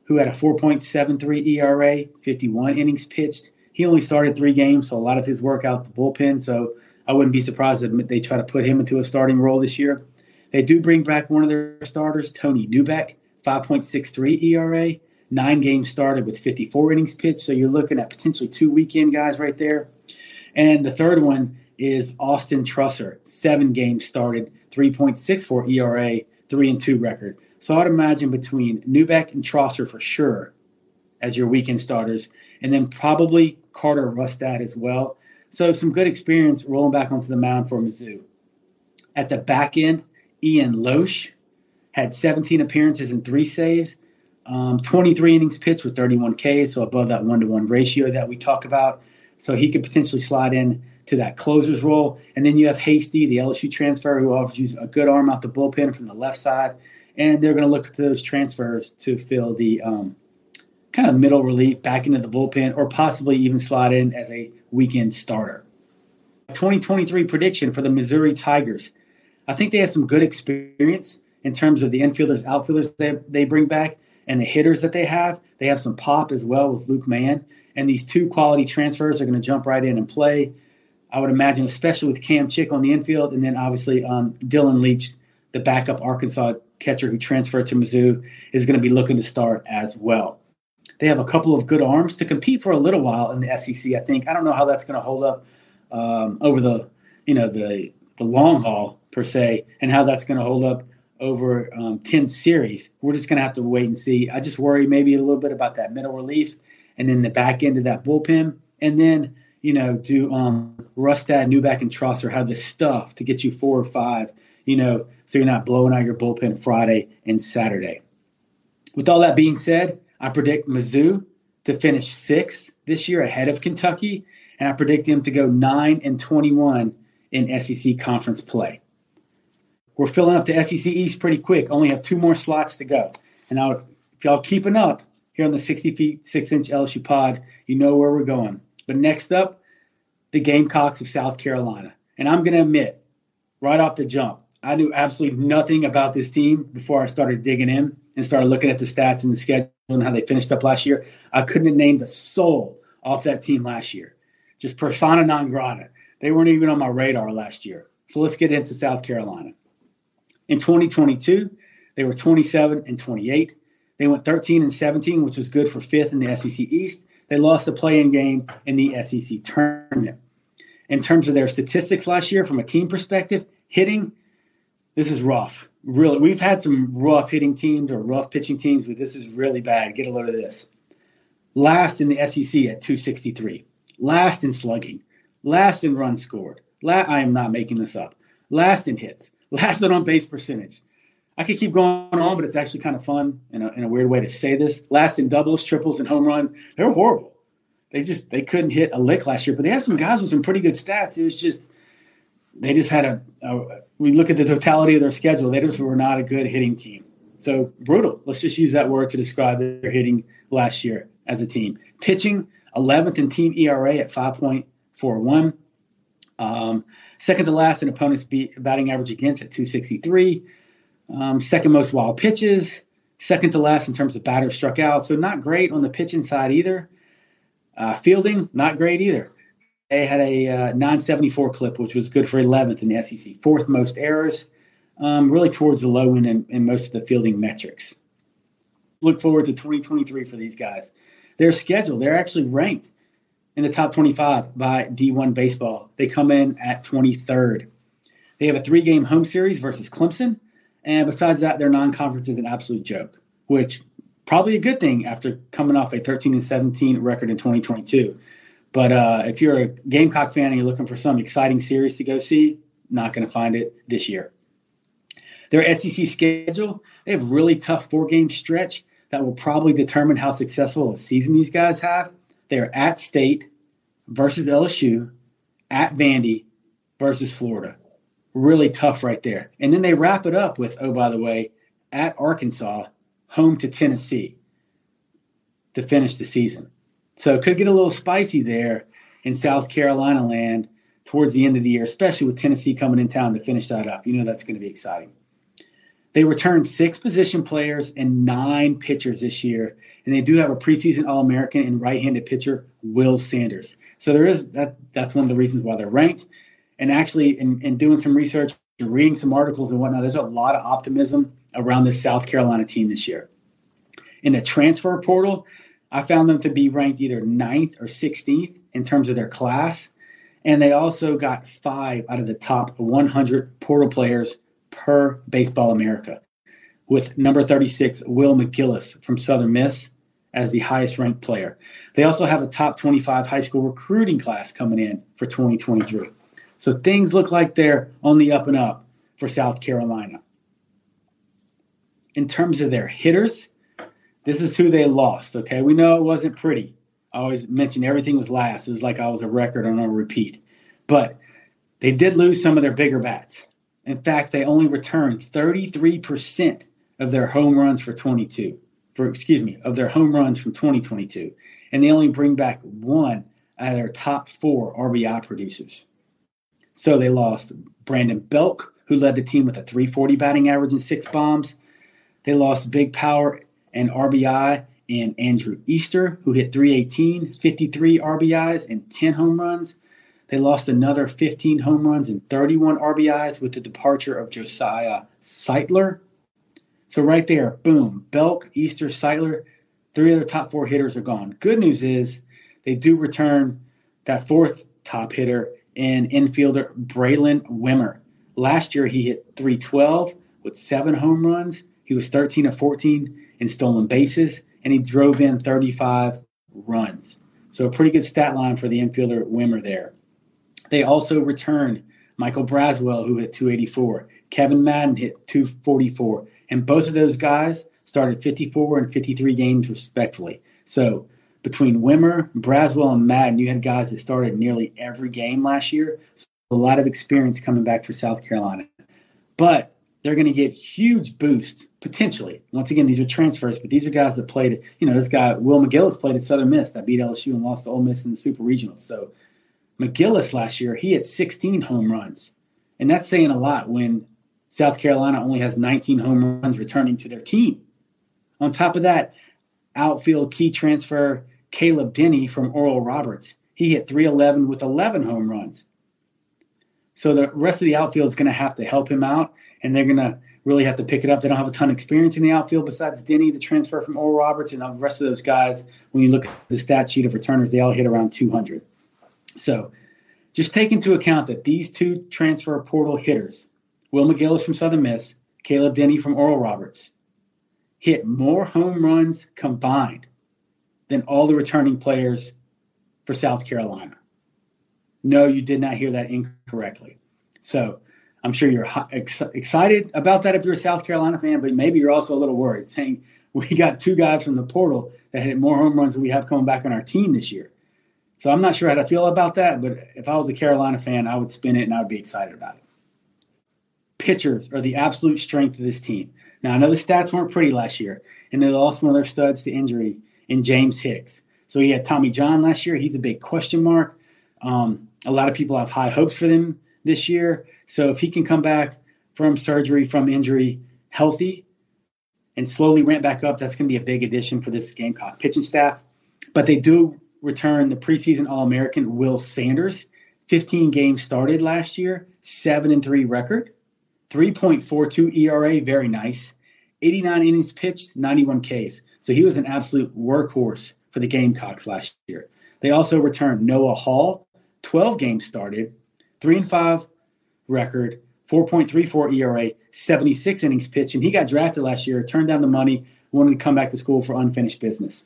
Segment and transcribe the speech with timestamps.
[0.04, 3.50] who had a 4.73 ERA, 51 innings pitched.
[3.72, 6.42] He only started three games, so a lot of his work out the bullpen.
[6.42, 6.74] So
[7.08, 9.78] I wouldn't be surprised if they try to put him into a starting role this
[9.78, 10.04] year.
[10.50, 13.14] They do bring back one of their starters, Tony Neubeck,
[13.46, 14.96] 5.63 ERA,
[15.30, 17.40] nine games started with 54 innings pitched.
[17.40, 19.88] So you're looking at potentially two weekend guys right there.
[20.54, 26.20] And the third one is Austin Troesser, seven games started, 3.64 ERA,
[26.50, 27.38] three and two record.
[27.62, 30.52] So I'd imagine between Neubeck and Troesser for sure
[31.20, 32.28] as your weekend starters,
[32.60, 35.16] and then probably Carter Rustad as well.
[35.50, 38.22] So some good experience rolling back onto the mound for Mizzou.
[39.14, 40.02] At the back end,
[40.42, 41.34] Ian Loesch
[41.92, 43.96] had 17 appearances and three saves,
[44.44, 48.26] um, 23 innings pitched with 31 Ks, so above that one to one ratio that
[48.26, 49.04] we talk about.
[49.38, 52.20] So he could potentially slide in to that closer's role.
[52.34, 55.42] And then you have Hasty, the LSU transfer, who offers you a good arm out
[55.42, 56.74] the bullpen from the left side.
[57.16, 60.16] And they're going to look at those transfers to fill the um,
[60.92, 64.50] kind of middle relief back into the bullpen or possibly even slot in as a
[64.70, 65.64] weekend starter.
[66.48, 68.90] 2023 prediction for the Missouri Tigers.
[69.48, 73.44] I think they have some good experience in terms of the infielders, outfielders they, they
[73.44, 75.40] bring back, and the hitters that they have.
[75.58, 77.44] They have some pop as well with Luke Mann.
[77.74, 80.52] And these two quality transfers are going to jump right in and play.
[81.10, 84.80] I would imagine, especially with Cam Chick on the infield, and then obviously um, Dylan
[84.80, 85.10] Leach,
[85.52, 89.64] the backup Arkansas catcher who transferred to Mizzou, is going to be looking to start
[89.66, 90.40] as well.
[90.98, 93.56] They have a couple of good arms to compete for a little while in the
[93.56, 93.94] SEC.
[93.94, 95.44] I think I don't know how that's going to hold up
[95.90, 96.88] um, over the
[97.26, 100.84] you know the the long haul per se, and how that's going to hold up
[101.22, 102.90] over um, 10 series.
[103.00, 104.28] We're just going to have to wait and see.
[104.28, 106.56] I just worry maybe a little bit about that middle relief
[106.98, 108.56] and then the back end of that bullpen.
[108.80, 113.44] And then, you know, do um, Rustad, Neubeck, and Troesser have the stuff to get
[113.44, 114.32] you four or five,
[114.64, 118.02] you know, so you're not blowing out your bullpen Friday and Saturday.
[118.94, 121.24] With all that being said, I predict Mizzou
[121.64, 124.24] to finish sixth this year ahead of Kentucky,
[124.58, 126.94] and I predict them to go 9 and 21
[127.30, 128.80] in SEC conference play.
[129.96, 131.70] We're filling up the SEC East pretty quick.
[131.70, 133.12] Only have two more slots to go.
[133.48, 135.02] And now, if y'all keeping up
[135.32, 138.60] here on the 60 feet, 6 inch LSU pod, you know where we're going.
[138.86, 139.60] But next up,
[140.30, 141.94] the Gamecocks of South Carolina.
[142.18, 143.04] And I'm going to admit,
[143.60, 147.68] right off the jump, I knew absolutely nothing about this team before I started digging
[147.68, 150.62] in and started looking at the stats and the schedule and how they finished up
[150.62, 151.04] last year.
[151.32, 154.14] I couldn't have named a soul off that team last year.
[154.58, 155.90] Just persona non grata.
[156.20, 157.88] They weren't even on my radar last year.
[158.08, 159.52] So let's get into South Carolina.
[160.48, 161.50] In 2022,
[161.96, 163.56] they were 27 and 28.
[163.98, 167.02] They went 13 and 17, which was good for fifth in the SEC East.
[167.28, 170.20] They lost the play-in game in the SEC tournament.
[170.88, 174.12] In terms of their statistics last year, from a team perspective, hitting,
[174.94, 178.98] this is rough really we've had some rough hitting teams or rough pitching teams, but
[178.98, 179.94] this is really bad.
[179.94, 180.66] Get a load of this.
[181.54, 183.64] Last in the SEC at 263.
[183.98, 185.02] Last in slugging.
[185.42, 186.60] Last in runs scored.
[186.82, 188.14] La- I am not making this up.
[188.48, 189.30] Last in hits.
[189.50, 190.82] Last in on base percentage.
[191.36, 193.88] I could keep going on, but it's actually kind of fun in a, in a
[193.88, 194.82] weird way to say this.
[194.90, 196.54] Last in doubles, triples, and home run.
[196.76, 197.32] They're horrible.
[197.90, 200.30] They just they couldn't hit a lick last year, but they had some guys with
[200.30, 201.18] some pretty good stats.
[201.18, 201.68] It was just
[202.54, 205.50] they just had a, a we look at the totality of their schedule.
[205.50, 207.04] They just were not a good hitting team.
[207.38, 208.20] So brutal.
[208.24, 211.78] Let's just use that word to describe their hitting last year as a team.
[212.00, 215.54] Pitching 11th in team ERA at 5.41.
[216.38, 216.84] Um,
[217.18, 220.42] second to last in opponents' beat, batting average against at 263.
[221.12, 222.80] Um, second most wild pitches.
[223.18, 225.06] Second to last in terms of batters struck out.
[225.06, 226.88] So not great on the pitching side either.
[227.76, 229.31] Uh, fielding, not great either.
[229.92, 233.42] They had a uh, 974 clip, which was good for 11th in the SEC.
[233.42, 234.46] Fourth most errors,
[234.98, 237.94] um, really towards the low end in, in most of the fielding metrics.
[239.02, 240.92] Look forward to 2023 for these guys.
[241.36, 242.90] Their schedule, they're actually ranked
[243.54, 245.90] in the top 25 by D1 Baseball.
[245.98, 247.66] They come in at 23rd.
[248.38, 250.40] They have a three game home series versus Clemson.
[250.82, 253.82] And besides that, their non conference is an absolute joke, which
[254.24, 258.18] probably a good thing after coming off a 13 and 17 record in 2022.
[258.72, 262.04] But uh, if you're a Gamecock fan and you're looking for some exciting series to
[262.04, 262.58] go see,
[262.90, 264.32] not going to find it this year.
[265.50, 270.16] Their SEC schedule, they have a really tough four game stretch that will probably determine
[270.16, 272.10] how successful a season these guys have.
[272.48, 273.50] They're at State
[274.08, 275.12] versus LSU,
[275.70, 276.46] at Vandy
[276.98, 277.76] versus Florida.
[278.32, 279.50] Really tough right there.
[279.60, 281.52] And then they wrap it up with, oh, by the way,
[281.90, 282.86] at Arkansas,
[283.28, 284.36] home to Tennessee
[285.74, 286.70] to finish the season.
[287.16, 288.86] So it could get a little spicy there
[289.22, 290.68] in South Carolina land
[291.04, 293.88] towards the end of the year, especially with Tennessee coming in town to finish that
[293.88, 294.06] up.
[294.06, 295.12] You know that's going to be exciting.
[296.14, 300.56] They returned six position players and nine pitchers this year, and they do have a
[300.56, 303.76] preseason All American and right-handed pitcher Will Sanders.
[303.98, 304.76] So there is that.
[304.92, 306.26] That's one of the reasons why they're ranked.
[306.78, 310.54] And actually, in, in doing some research, reading some articles and whatnot, there's a lot
[310.54, 313.30] of optimism around this South Carolina team this year.
[314.22, 315.46] In the transfer portal,
[315.92, 319.90] I found them to be ranked either ninth or 16th in terms of their class.
[320.42, 324.38] And they also got five out of the top 100 portal players
[324.70, 326.22] per Baseball America,
[326.88, 329.90] with number 36, Will McGillis from Southern Miss,
[330.34, 331.58] as the highest ranked player.
[331.94, 336.08] They also have a top 25 high school recruiting class coming in for 2023.
[336.56, 338.86] So things look like they're on the up and up
[339.18, 340.22] for South Carolina.
[342.14, 343.48] In terms of their hitters,
[344.24, 345.34] this is who they lost.
[345.36, 346.74] Okay, we know it wasn't pretty.
[347.12, 348.68] I always mention everything was last.
[348.68, 350.42] It was like I was a record on a repeat,
[350.86, 351.18] but
[351.80, 353.46] they did lose some of their bigger bats.
[353.84, 356.62] In fact, they only returned 33%
[357.00, 358.58] of their home runs for 22.
[358.94, 361.32] For excuse me, of their home runs from 2022,
[361.72, 363.24] and they only bring back one
[363.58, 365.86] out of their top four RBI producers.
[366.74, 367.52] So they lost
[367.84, 371.56] Brandon Belk, who led the team with a 340 batting average and six bombs.
[372.24, 373.40] They lost big power
[373.72, 379.76] and RBI and Andrew Eyster, who hit 318, 53 RBIs, and 10 home runs.
[380.28, 386.00] They lost another 15 home runs and 31 RBIs with the departure of Josiah Sightler.
[386.88, 389.44] So, right there, boom, Belk, Easter, Sightler,
[389.94, 391.36] three of their top four hitters are gone.
[391.40, 392.20] Good news is
[392.64, 393.60] they do return
[394.04, 397.98] that fourth top hitter and infielder Braylon Wimmer.
[398.36, 401.62] Last year, he hit 312 with seven home runs.
[401.84, 406.20] He was 13 of 14 in stolen bases, and he drove in 35
[406.54, 407.18] runs.
[407.50, 409.94] So a pretty good stat line for the infielder Wimmer there.
[410.70, 411.82] They also returned
[412.16, 414.06] Michael Braswell, who hit 284.
[414.30, 416.28] Kevin Madden hit 244.
[416.50, 420.40] And both of those guys started 54 and 53 games respectively.
[420.64, 421.08] So
[421.42, 425.98] between Wimmer, Braswell, and Madden, you had guys that started nearly every game last year.
[426.14, 428.68] So a lot of experience coming back for South Carolina.
[429.36, 432.42] But they're going to get huge boost potentially.
[432.52, 434.62] Once again, these are transfers, but these are guys that played.
[434.78, 437.64] You know, this guy Will McGillis played at Southern Miss that beat LSU and lost
[437.64, 438.76] to Ole Miss in the Super Regional.
[438.76, 439.12] So
[439.80, 442.32] McGillis last year he had 16 home runs,
[442.78, 444.06] and that's saying a lot when
[444.48, 447.62] South Carolina only has 19 home runs returning to their team.
[448.40, 449.14] On top of that,
[449.76, 453.34] outfield key transfer Caleb Denny from Oral Roberts.
[453.54, 455.64] He hit 311 with 11 home runs.
[456.94, 459.32] So the rest of the outfield is going to have to help him out
[459.62, 461.20] and they're going to really have to pick it up.
[461.20, 463.96] They don't have a ton of experience in the outfield besides Denny, the transfer from
[463.96, 465.64] Oral Roberts, and the rest of those guys.
[465.92, 468.62] When you look at the stat sheet of returners, they all hit around 200.
[469.38, 469.72] So
[470.32, 473.48] just take into account that these two transfer portal hitters,
[473.90, 476.90] Will McGillis from Southern Miss, Caleb Denny from Oral Roberts,
[477.78, 480.06] hit more home runs combined
[480.88, 482.32] than all the returning players
[483.04, 483.96] for South Carolina.
[485.02, 486.98] No, you did not hear that incorrectly.
[487.40, 487.80] So
[488.22, 491.78] I'm sure you're ex- excited about that if you're a South Carolina fan, but maybe
[491.78, 495.38] you're also a little worried, saying we got two guys from the portal that hit
[495.38, 497.50] more home runs than we have coming back on our team this year.
[498.18, 500.78] So I'm not sure how to feel about that, but if I was a Carolina
[500.78, 502.62] fan, I would spin it and I would be excited about it.
[503.98, 506.12] Pitchers are the absolute strength of this team.
[506.42, 508.02] Now I know the stats weren't pretty last year,
[508.32, 509.98] and they lost one of their studs to injury
[510.28, 511.22] in James Hicks.
[511.46, 512.76] So he had Tommy John last year.
[512.76, 513.98] He's a big question mark.
[514.40, 517.44] Um, a lot of people have high hopes for them this year.
[517.72, 518.76] So if he can come back
[519.14, 520.60] from surgery, from injury,
[520.90, 521.46] healthy,
[522.36, 525.18] and slowly ramp back up, that's going to be a big addition for this Gamecock
[525.18, 525.78] pitching staff.
[526.34, 529.86] But they do return the preseason All American Will Sanders.
[530.28, 533.54] 15 games started last year, 7 and 3 record,
[534.10, 536.34] 3.42 ERA, very nice.
[536.82, 538.82] 89 innings pitched, 91 Ks.
[539.00, 542.28] So he was an absolute workhorse for the Gamecocks last year.
[542.60, 544.26] They also returned Noah Hall,
[544.60, 545.72] 12 games started,
[546.20, 546.86] 3 and 5
[547.52, 552.46] record, 4.34 ERA, 76 innings pitched, and he got drafted last year, turned down the
[552.46, 555.04] money, wanted to come back to school for unfinished business.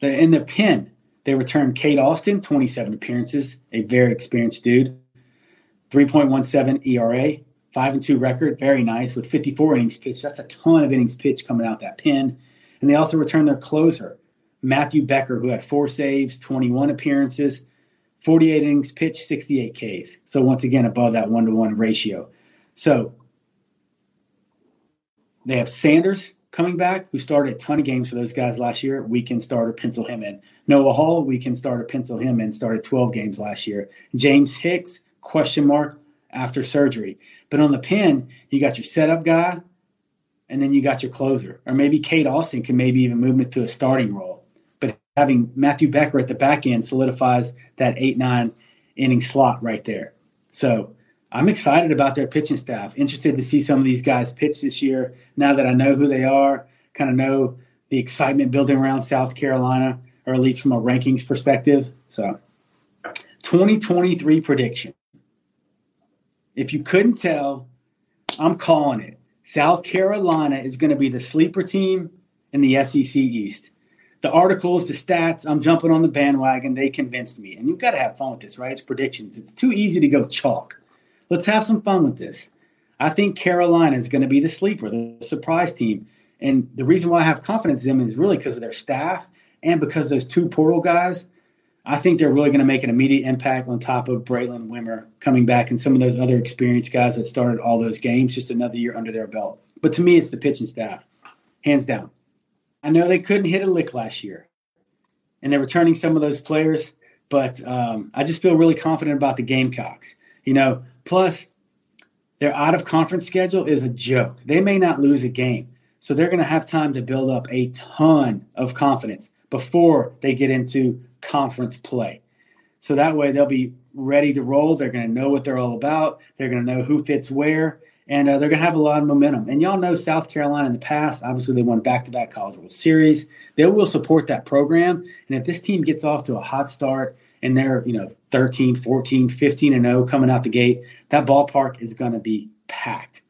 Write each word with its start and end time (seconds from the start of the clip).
In 0.00 0.30
the 0.30 0.40
pen, 0.40 0.92
they 1.24 1.34
returned 1.34 1.74
Cade 1.74 1.98
Austin, 1.98 2.40
27 2.40 2.94
appearances, 2.94 3.56
a 3.72 3.82
very 3.82 4.12
experienced 4.12 4.62
dude, 4.62 4.98
3.17 5.90 6.86
ERA, 6.86 7.38
5 7.72 7.94
and 7.94 8.02
2 8.02 8.18
record, 8.18 8.58
very 8.58 8.84
nice, 8.84 9.14
with 9.14 9.26
54 9.26 9.76
innings 9.76 9.98
pitched. 9.98 10.22
That's 10.22 10.38
a 10.38 10.44
ton 10.44 10.84
of 10.84 10.92
innings 10.92 11.16
pitched 11.16 11.48
coming 11.48 11.66
out 11.66 11.80
that 11.80 11.98
pen. 11.98 12.38
And 12.80 12.90
they 12.90 12.94
also 12.94 13.16
returned 13.16 13.48
their 13.48 13.56
closer, 13.56 14.18
Matthew 14.62 15.02
Becker, 15.02 15.40
who 15.40 15.48
had 15.48 15.64
four 15.64 15.88
saves, 15.88 16.38
21 16.38 16.90
appearances, 16.90 17.62
48 18.24 18.62
innings 18.62 18.90
pitched, 18.90 19.26
68 19.26 19.74
Ks. 19.74 20.18
So 20.24 20.40
once 20.40 20.64
again, 20.64 20.86
above 20.86 21.12
that 21.12 21.28
one 21.28 21.44
to 21.44 21.54
one 21.54 21.76
ratio. 21.76 22.30
So 22.74 23.14
they 25.44 25.58
have 25.58 25.68
Sanders 25.68 26.32
coming 26.50 26.78
back, 26.78 27.10
who 27.12 27.18
started 27.18 27.54
a 27.54 27.58
ton 27.58 27.78
of 27.78 27.84
games 27.84 28.08
for 28.08 28.14
those 28.14 28.32
guys 28.32 28.58
last 28.58 28.82
year. 28.82 29.02
We 29.02 29.20
can 29.20 29.40
start 29.40 29.68
or 29.68 29.72
pencil 29.74 30.06
him 30.06 30.22
in. 30.22 30.40
Noah 30.66 30.94
Hall, 30.94 31.22
we 31.22 31.38
can 31.38 31.54
start 31.54 31.82
or 31.82 31.84
pencil 31.84 32.16
him 32.16 32.40
in. 32.40 32.50
Started 32.50 32.82
12 32.82 33.12
games 33.12 33.38
last 33.38 33.66
year. 33.66 33.90
James 34.14 34.56
Hicks, 34.56 35.00
question 35.20 35.66
mark 35.66 36.00
after 36.30 36.62
surgery. 36.62 37.18
But 37.50 37.60
on 37.60 37.72
the 37.72 37.78
pen, 37.78 38.28
you 38.48 38.58
got 38.58 38.78
your 38.78 38.84
setup 38.84 39.22
guy, 39.22 39.60
and 40.48 40.62
then 40.62 40.72
you 40.72 40.80
got 40.80 41.02
your 41.02 41.12
closer. 41.12 41.60
Or 41.66 41.74
maybe 41.74 41.98
Cade 41.98 42.26
Austin 42.26 42.62
can 42.62 42.78
maybe 42.78 43.02
even 43.02 43.18
move 43.18 43.38
him 43.38 43.50
to 43.50 43.64
a 43.64 43.68
starting 43.68 44.16
role 44.16 44.33
having 45.16 45.52
Matthew 45.54 45.88
Becker 45.88 46.18
at 46.18 46.28
the 46.28 46.34
back 46.34 46.66
end 46.66 46.84
solidifies 46.84 47.52
that 47.76 47.94
eight 47.98 48.18
nine 48.18 48.52
inning 48.96 49.20
slot 49.20 49.62
right 49.62 49.84
there. 49.84 50.12
So 50.50 50.94
I'm 51.30 51.48
excited 51.48 51.90
about 51.90 52.14
their 52.14 52.26
pitching 52.26 52.56
staff. 52.56 52.96
Interested 52.96 53.36
to 53.36 53.42
see 53.42 53.60
some 53.60 53.78
of 53.78 53.84
these 53.84 54.02
guys 54.02 54.32
pitch 54.32 54.60
this 54.60 54.82
year. 54.82 55.14
Now 55.36 55.54
that 55.54 55.66
I 55.66 55.72
know 55.72 55.94
who 55.94 56.06
they 56.06 56.24
are, 56.24 56.66
kind 56.94 57.10
of 57.10 57.16
know 57.16 57.58
the 57.88 57.98
excitement 57.98 58.50
building 58.50 58.76
around 58.76 59.02
South 59.02 59.34
Carolina, 59.34 60.00
or 60.26 60.34
at 60.34 60.40
least 60.40 60.60
from 60.60 60.72
a 60.72 60.80
rankings 60.80 61.26
perspective. 61.26 61.92
So 62.08 62.40
2023 63.42 64.40
prediction. 64.40 64.94
If 66.54 66.72
you 66.72 66.82
couldn't 66.84 67.14
tell, 67.14 67.68
I'm 68.38 68.56
calling 68.56 69.00
it. 69.00 69.18
South 69.42 69.82
Carolina 69.82 70.56
is 70.56 70.76
going 70.76 70.90
to 70.90 70.96
be 70.96 71.08
the 71.08 71.20
sleeper 71.20 71.62
team 71.62 72.10
in 72.52 72.60
the 72.60 72.82
SEC 72.84 73.16
East 73.16 73.70
the 74.24 74.32
articles, 74.32 74.88
the 74.88 74.94
stats, 74.94 75.44
I'm 75.46 75.60
jumping 75.60 75.90
on 75.90 76.00
the 76.00 76.08
bandwagon. 76.08 76.72
They 76.72 76.88
convinced 76.88 77.38
me. 77.38 77.56
And 77.56 77.68
you've 77.68 77.76
got 77.76 77.90
to 77.90 77.98
have 77.98 78.16
fun 78.16 78.30
with 78.30 78.40
this, 78.40 78.58
right? 78.58 78.72
It's 78.72 78.80
predictions. 78.80 79.36
It's 79.36 79.52
too 79.52 79.70
easy 79.70 80.00
to 80.00 80.08
go 80.08 80.24
chalk. 80.24 80.80
Let's 81.28 81.44
have 81.44 81.62
some 81.62 81.82
fun 81.82 82.04
with 82.04 82.16
this. 82.16 82.50
I 82.98 83.10
think 83.10 83.36
Carolina 83.36 83.98
is 83.98 84.08
going 84.08 84.22
to 84.22 84.26
be 84.26 84.40
the 84.40 84.48
sleeper, 84.48 84.88
the 84.88 85.18
surprise 85.20 85.74
team. 85.74 86.06
And 86.40 86.70
the 86.74 86.86
reason 86.86 87.10
why 87.10 87.20
I 87.20 87.24
have 87.24 87.42
confidence 87.42 87.84
in 87.84 87.98
them 87.98 88.08
is 88.08 88.16
really 88.16 88.38
because 88.38 88.54
of 88.54 88.62
their 88.62 88.72
staff 88.72 89.28
and 89.62 89.78
because 89.78 90.08
those 90.08 90.26
two 90.26 90.48
portal 90.48 90.80
guys. 90.80 91.26
I 91.84 91.98
think 91.98 92.18
they're 92.18 92.32
really 92.32 92.48
going 92.48 92.60
to 92.60 92.64
make 92.64 92.82
an 92.82 92.88
immediate 92.88 93.28
impact 93.28 93.68
on 93.68 93.78
top 93.78 94.08
of 94.08 94.24
Braylon 94.24 94.68
Wimmer 94.68 95.04
coming 95.20 95.44
back 95.44 95.68
and 95.68 95.78
some 95.78 95.92
of 95.92 96.00
those 96.00 96.18
other 96.18 96.38
experienced 96.38 96.94
guys 96.94 97.16
that 97.16 97.26
started 97.26 97.60
all 97.60 97.78
those 97.78 97.98
games, 97.98 98.34
just 98.34 98.50
another 98.50 98.78
year 98.78 98.96
under 98.96 99.12
their 99.12 99.26
belt. 99.26 99.60
But 99.82 99.92
to 99.94 100.00
me, 100.00 100.16
it's 100.16 100.30
the 100.30 100.38
pitching 100.38 100.66
staff, 100.66 101.06
hands 101.62 101.84
down. 101.84 102.10
I 102.84 102.90
know 102.90 103.08
they 103.08 103.18
couldn't 103.18 103.46
hit 103.46 103.62
a 103.62 103.70
lick 103.70 103.94
last 103.94 104.22
year, 104.22 104.46
and 105.42 105.50
they're 105.50 105.58
returning 105.58 105.94
some 105.94 106.16
of 106.16 106.20
those 106.22 106.40
players, 106.40 106.92
but 107.30 107.66
um, 107.66 108.10
I 108.12 108.24
just 108.24 108.42
feel 108.42 108.56
really 108.56 108.74
confident 108.74 109.16
about 109.16 109.36
the 109.36 109.42
Gamecocks. 109.42 110.16
You 110.44 110.52
know, 110.52 110.84
plus 111.04 111.46
their 112.40 112.54
out 112.54 112.74
of 112.74 112.84
conference 112.84 113.26
schedule 113.26 113.64
is 113.64 113.82
a 113.82 113.88
joke. 113.88 114.36
They 114.44 114.60
may 114.60 114.78
not 114.78 115.00
lose 115.00 115.24
a 115.24 115.28
game, 115.30 115.70
so 115.98 116.12
they're 116.12 116.28
going 116.28 116.38
to 116.38 116.44
have 116.44 116.66
time 116.66 116.92
to 116.92 117.00
build 117.00 117.30
up 117.30 117.46
a 117.50 117.70
ton 117.70 118.46
of 118.54 118.74
confidence 118.74 119.32
before 119.48 120.12
they 120.20 120.34
get 120.34 120.50
into 120.50 121.02
conference 121.22 121.78
play. 121.78 122.20
So 122.82 122.94
that 122.96 123.16
way 123.16 123.32
they'll 123.32 123.46
be 123.46 123.72
ready 123.94 124.34
to 124.34 124.42
roll. 124.42 124.76
They're 124.76 124.90
going 124.90 125.06
to 125.06 125.20
know 125.20 125.30
what 125.30 125.44
they're 125.44 125.56
all 125.56 125.74
about. 125.74 126.20
They're 126.36 126.50
going 126.50 126.66
to 126.66 126.74
know 126.74 126.82
who 126.82 127.02
fits 127.02 127.30
where 127.30 127.80
and 128.06 128.28
uh, 128.28 128.38
they're 128.38 128.48
going 128.48 128.60
to 128.60 128.64
have 128.64 128.74
a 128.74 128.82
lot 128.82 129.00
of 129.00 129.08
momentum. 129.08 129.48
And 129.48 129.62
y'all 129.62 129.78
know 129.78 129.96
South 129.96 130.28
Carolina 130.28 130.66
in 130.66 130.74
the 130.74 130.78
past, 130.78 131.22
obviously 131.22 131.54
they 131.54 131.62
won 131.62 131.80
back-to-back 131.80 132.30
College 132.30 132.56
World 132.56 132.72
Series. 132.72 133.26
They 133.56 133.66
will 133.66 133.86
support 133.86 134.26
that 134.26 134.44
program, 134.44 135.04
and 135.28 135.38
if 135.38 135.44
this 135.44 135.60
team 135.60 135.82
gets 135.82 136.04
off 136.04 136.24
to 136.24 136.36
a 136.36 136.40
hot 136.40 136.70
start 136.70 137.16
and 137.42 137.56
they're 137.56 137.82
you 137.86 137.92
know 137.92 138.10
13, 138.30 138.76
14, 138.76 139.28
15 139.28 139.72
and 139.72 139.84
0 139.84 140.04
coming 140.04 140.30
out 140.30 140.42
the 140.42 140.50
gate, 140.50 140.82
that 141.10 141.26
ballpark 141.26 141.80
is 141.80 141.94
going 141.94 142.12
to 142.12 142.18
be 142.18 142.50
packed. 142.68 143.22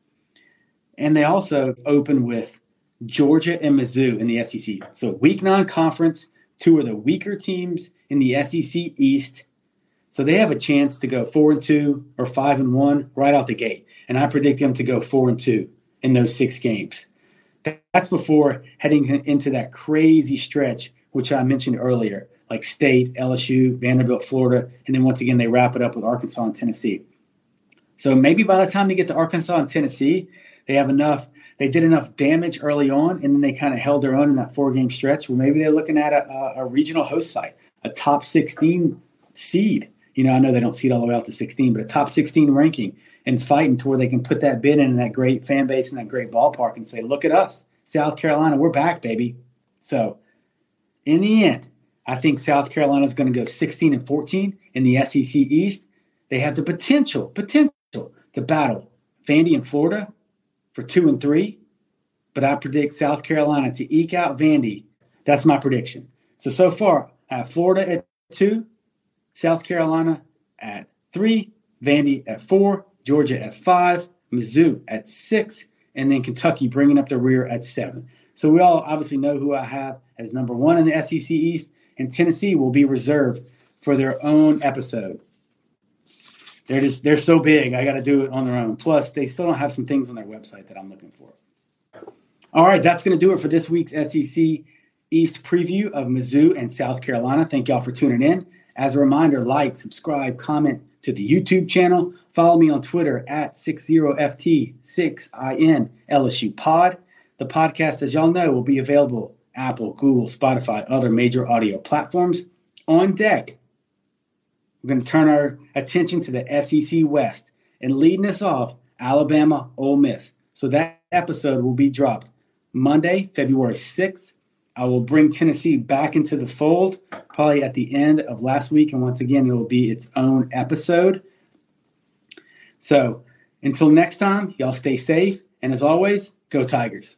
And 0.96 1.16
they 1.16 1.24
also 1.24 1.74
open 1.84 2.24
with 2.24 2.60
Georgia 3.04 3.60
and 3.60 3.78
Mizzou 3.78 4.18
in 4.18 4.26
the 4.26 4.44
SEC. 4.44 4.76
So 4.92 5.10
week 5.10 5.42
nine 5.42 5.66
conference, 5.66 6.26
two 6.58 6.78
of 6.78 6.86
the 6.86 6.96
weaker 6.96 7.36
teams 7.36 7.90
in 8.08 8.18
the 8.18 8.42
SEC 8.44 8.92
East. 8.96 9.44
So 10.10 10.22
they 10.22 10.34
have 10.34 10.52
a 10.52 10.58
chance 10.58 10.98
to 11.00 11.08
go 11.08 11.26
four 11.26 11.50
and 11.50 11.62
two 11.62 12.06
or 12.16 12.26
five 12.26 12.60
and 12.60 12.72
one 12.72 13.10
right 13.16 13.34
out 13.34 13.48
the 13.48 13.54
gate 13.54 13.83
and 14.08 14.18
I 14.18 14.26
predict 14.26 14.60
them 14.60 14.74
to 14.74 14.84
go 14.84 15.00
four 15.00 15.28
and 15.28 15.40
two 15.40 15.70
in 16.02 16.12
those 16.12 16.34
six 16.34 16.58
games. 16.58 17.06
That's 17.92 18.08
before 18.08 18.64
heading 18.78 19.24
into 19.24 19.50
that 19.50 19.72
crazy 19.72 20.36
stretch, 20.36 20.92
which 21.12 21.32
I 21.32 21.42
mentioned 21.42 21.78
earlier, 21.80 22.28
like 22.50 22.62
State, 22.62 23.14
LSU, 23.14 23.78
Vanderbilt, 23.78 24.22
Florida, 24.22 24.70
and 24.86 24.94
then 24.94 25.02
once 25.02 25.20
again 25.20 25.38
they 25.38 25.46
wrap 25.46 25.74
it 25.76 25.82
up 25.82 25.94
with 25.94 26.04
Arkansas 26.04 26.44
and 26.44 26.54
Tennessee. 26.54 27.02
So 27.96 28.14
maybe 28.14 28.42
by 28.42 28.64
the 28.64 28.70
time 28.70 28.88
they 28.88 28.94
get 28.94 29.08
to 29.08 29.14
Arkansas 29.14 29.56
and 29.56 29.68
Tennessee, 29.68 30.28
they 30.66 30.74
have 30.74 30.90
enough. 30.90 31.28
They 31.56 31.68
did 31.68 31.84
enough 31.84 32.16
damage 32.16 32.58
early 32.62 32.90
on, 32.90 33.22
and 33.22 33.34
then 33.34 33.40
they 33.40 33.52
kind 33.52 33.72
of 33.72 33.78
held 33.78 34.02
their 34.02 34.16
own 34.16 34.28
in 34.28 34.36
that 34.36 34.56
four-game 34.56 34.90
stretch. 34.90 35.28
Where 35.28 35.38
maybe 35.38 35.60
they're 35.60 35.70
looking 35.70 35.96
at 35.96 36.12
a, 36.12 36.54
a 36.56 36.66
regional 36.66 37.04
host 37.04 37.30
site, 37.30 37.54
a 37.84 37.90
top 37.90 38.24
16 38.24 39.00
seed. 39.34 39.90
You 40.14 40.24
know, 40.24 40.32
I 40.32 40.40
know 40.40 40.52
they 40.52 40.60
don't 40.60 40.74
seed 40.74 40.90
all 40.90 41.00
the 41.00 41.06
way 41.06 41.14
out 41.14 41.26
to 41.26 41.32
16, 41.32 41.72
but 41.72 41.82
a 41.82 41.86
top 41.86 42.10
16 42.10 42.50
ranking 42.50 42.96
and 43.26 43.42
fighting 43.42 43.76
to 43.78 43.88
where 43.88 43.98
they 43.98 44.08
can 44.08 44.22
put 44.22 44.40
that 44.40 44.60
bid 44.60 44.78
in, 44.78 44.96
that 44.96 45.12
great 45.12 45.46
fan 45.46 45.66
base 45.66 45.90
and 45.90 46.00
that 46.00 46.08
great 46.08 46.30
ballpark 46.30 46.76
and 46.76 46.86
say, 46.86 47.00
look 47.00 47.24
at 47.24 47.32
us, 47.32 47.64
South 47.84 48.16
Carolina, 48.16 48.56
we're 48.56 48.70
back, 48.70 49.02
baby. 49.02 49.36
So 49.80 50.18
in 51.04 51.20
the 51.20 51.44
end, 51.44 51.68
I 52.06 52.16
think 52.16 52.38
South 52.38 52.70
Carolina 52.70 53.06
is 53.06 53.14
going 53.14 53.32
to 53.32 53.38
go 53.38 53.46
16 53.46 53.94
and 53.94 54.06
14 54.06 54.58
in 54.74 54.82
the 54.82 55.02
SEC 55.04 55.34
East. 55.34 55.86
They 56.28 56.38
have 56.40 56.56
the 56.56 56.62
potential, 56.62 57.28
potential 57.28 57.72
to 57.92 58.42
battle 58.42 58.90
Vandy 59.26 59.54
and 59.54 59.66
Florida 59.66 60.12
for 60.72 60.82
two 60.82 61.08
and 61.08 61.20
three, 61.20 61.60
but 62.34 62.44
I 62.44 62.56
predict 62.56 62.92
South 62.92 63.22
Carolina 63.22 63.72
to 63.74 63.94
eke 63.94 64.12
out 64.12 64.38
Vandy. 64.38 64.84
That's 65.24 65.44
my 65.44 65.56
prediction. 65.56 66.08
So 66.36 66.50
so 66.50 66.70
far, 66.70 67.10
I 67.30 67.38
have 67.38 67.50
Florida 67.50 67.88
at 67.88 68.06
two, 68.32 68.66
South 69.32 69.64
Carolina 69.64 70.22
at 70.58 70.88
three, 71.12 71.52
Vandy 71.82 72.24
at 72.26 72.42
four, 72.42 72.86
Georgia 73.04 73.42
at 73.42 73.54
five, 73.54 74.08
Mizzou 74.32 74.82
at 74.88 75.06
six, 75.06 75.66
and 75.94 76.10
then 76.10 76.22
Kentucky 76.22 76.68
bringing 76.68 76.98
up 76.98 77.08
the 77.08 77.18
rear 77.18 77.46
at 77.46 77.64
seven. 77.64 78.08
So 78.34 78.50
we 78.50 78.60
all 78.60 78.78
obviously 78.78 79.18
know 79.18 79.38
who 79.38 79.54
I 79.54 79.64
have 79.64 80.00
as 80.18 80.32
number 80.32 80.54
one 80.54 80.78
in 80.78 80.86
the 80.86 81.02
SEC 81.02 81.30
East, 81.30 81.72
and 81.98 82.12
Tennessee 82.12 82.54
will 82.54 82.70
be 82.70 82.84
reserved 82.84 83.40
for 83.80 83.96
their 83.96 84.16
own 84.24 84.62
episode. 84.62 85.20
they're 86.66 86.80
just 86.80 87.02
they're 87.04 87.16
so 87.16 87.38
big. 87.38 87.74
I 87.74 87.84
got 87.84 87.94
to 87.94 88.02
do 88.02 88.24
it 88.24 88.30
on 88.30 88.46
their 88.46 88.56
own. 88.56 88.76
Plus, 88.76 89.10
they 89.10 89.26
still 89.26 89.46
don't 89.46 89.58
have 89.58 89.72
some 89.72 89.86
things 89.86 90.08
on 90.08 90.16
their 90.16 90.24
website 90.24 90.68
that 90.68 90.78
I'm 90.78 90.90
looking 90.90 91.12
for. 91.12 91.34
All 92.52 92.66
right, 92.66 92.82
that's 92.82 93.02
going 93.02 93.18
to 93.18 93.24
do 93.24 93.32
it 93.32 93.40
for 93.40 93.48
this 93.48 93.68
week's 93.68 93.92
SEC 93.92 94.64
East 95.10 95.42
preview 95.42 95.90
of 95.90 96.08
Mizzou 96.08 96.58
and 96.58 96.70
South 96.70 97.02
Carolina. 97.02 97.46
Thank 97.46 97.68
y'all 97.68 97.82
for 97.82 97.92
tuning 97.92 98.22
in. 98.22 98.46
As 98.76 98.96
a 98.96 99.00
reminder, 99.00 99.44
like, 99.44 99.76
subscribe, 99.76 100.38
comment 100.38 100.82
to 101.04 101.12
the 101.12 101.26
YouTube 101.26 101.66
channel. 101.68 102.12
Follow 102.32 102.58
me 102.58 102.68
on 102.70 102.82
Twitter 102.82 103.24
at 103.28 103.54
60FT6IN 103.54 105.90
LSU 106.10 106.56
Pod. 106.56 106.98
The 107.38 107.46
podcast, 107.46 108.02
as 108.02 108.12
y'all 108.14 108.30
know, 108.30 108.50
will 108.50 108.62
be 108.62 108.78
available 108.78 109.36
Apple, 109.54 109.92
Google, 109.92 110.26
Spotify, 110.26 110.84
other 110.88 111.10
major 111.10 111.46
audio 111.48 111.78
platforms. 111.78 112.42
On 112.86 113.14
deck, 113.14 113.56
we're 114.82 114.88
going 114.88 115.00
to 115.00 115.06
turn 115.06 115.28
our 115.28 115.58
attention 115.74 116.20
to 116.22 116.30
the 116.30 116.44
SEC 116.62 117.00
West 117.04 117.50
and 117.80 117.96
leading 117.96 118.26
us 118.26 118.42
off, 118.42 118.74
Alabama 119.00 119.70
Ole 119.76 119.96
Miss. 119.96 120.34
So 120.52 120.68
that 120.68 121.00
episode 121.10 121.64
will 121.64 121.74
be 121.74 121.90
dropped 121.90 122.28
Monday, 122.72 123.30
February 123.34 123.74
6th. 123.74 124.33
I 124.76 124.84
will 124.86 125.00
bring 125.00 125.30
Tennessee 125.30 125.76
back 125.76 126.16
into 126.16 126.36
the 126.36 126.48
fold 126.48 126.98
probably 127.28 127.62
at 127.62 127.74
the 127.74 127.94
end 127.94 128.20
of 128.20 128.42
last 128.42 128.72
week. 128.72 128.92
And 128.92 129.02
once 129.02 129.20
again, 129.20 129.46
it 129.46 129.52
will 129.52 129.64
be 129.66 129.90
its 129.90 130.10
own 130.16 130.48
episode. 130.52 131.22
So 132.78 133.24
until 133.62 133.88
next 133.88 134.18
time, 134.18 134.54
y'all 134.58 134.72
stay 134.72 134.96
safe. 134.96 135.40
And 135.62 135.72
as 135.72 135.82
always, 135.82 136.32
go 136.50 136.64
Tigers. 136.64 137.16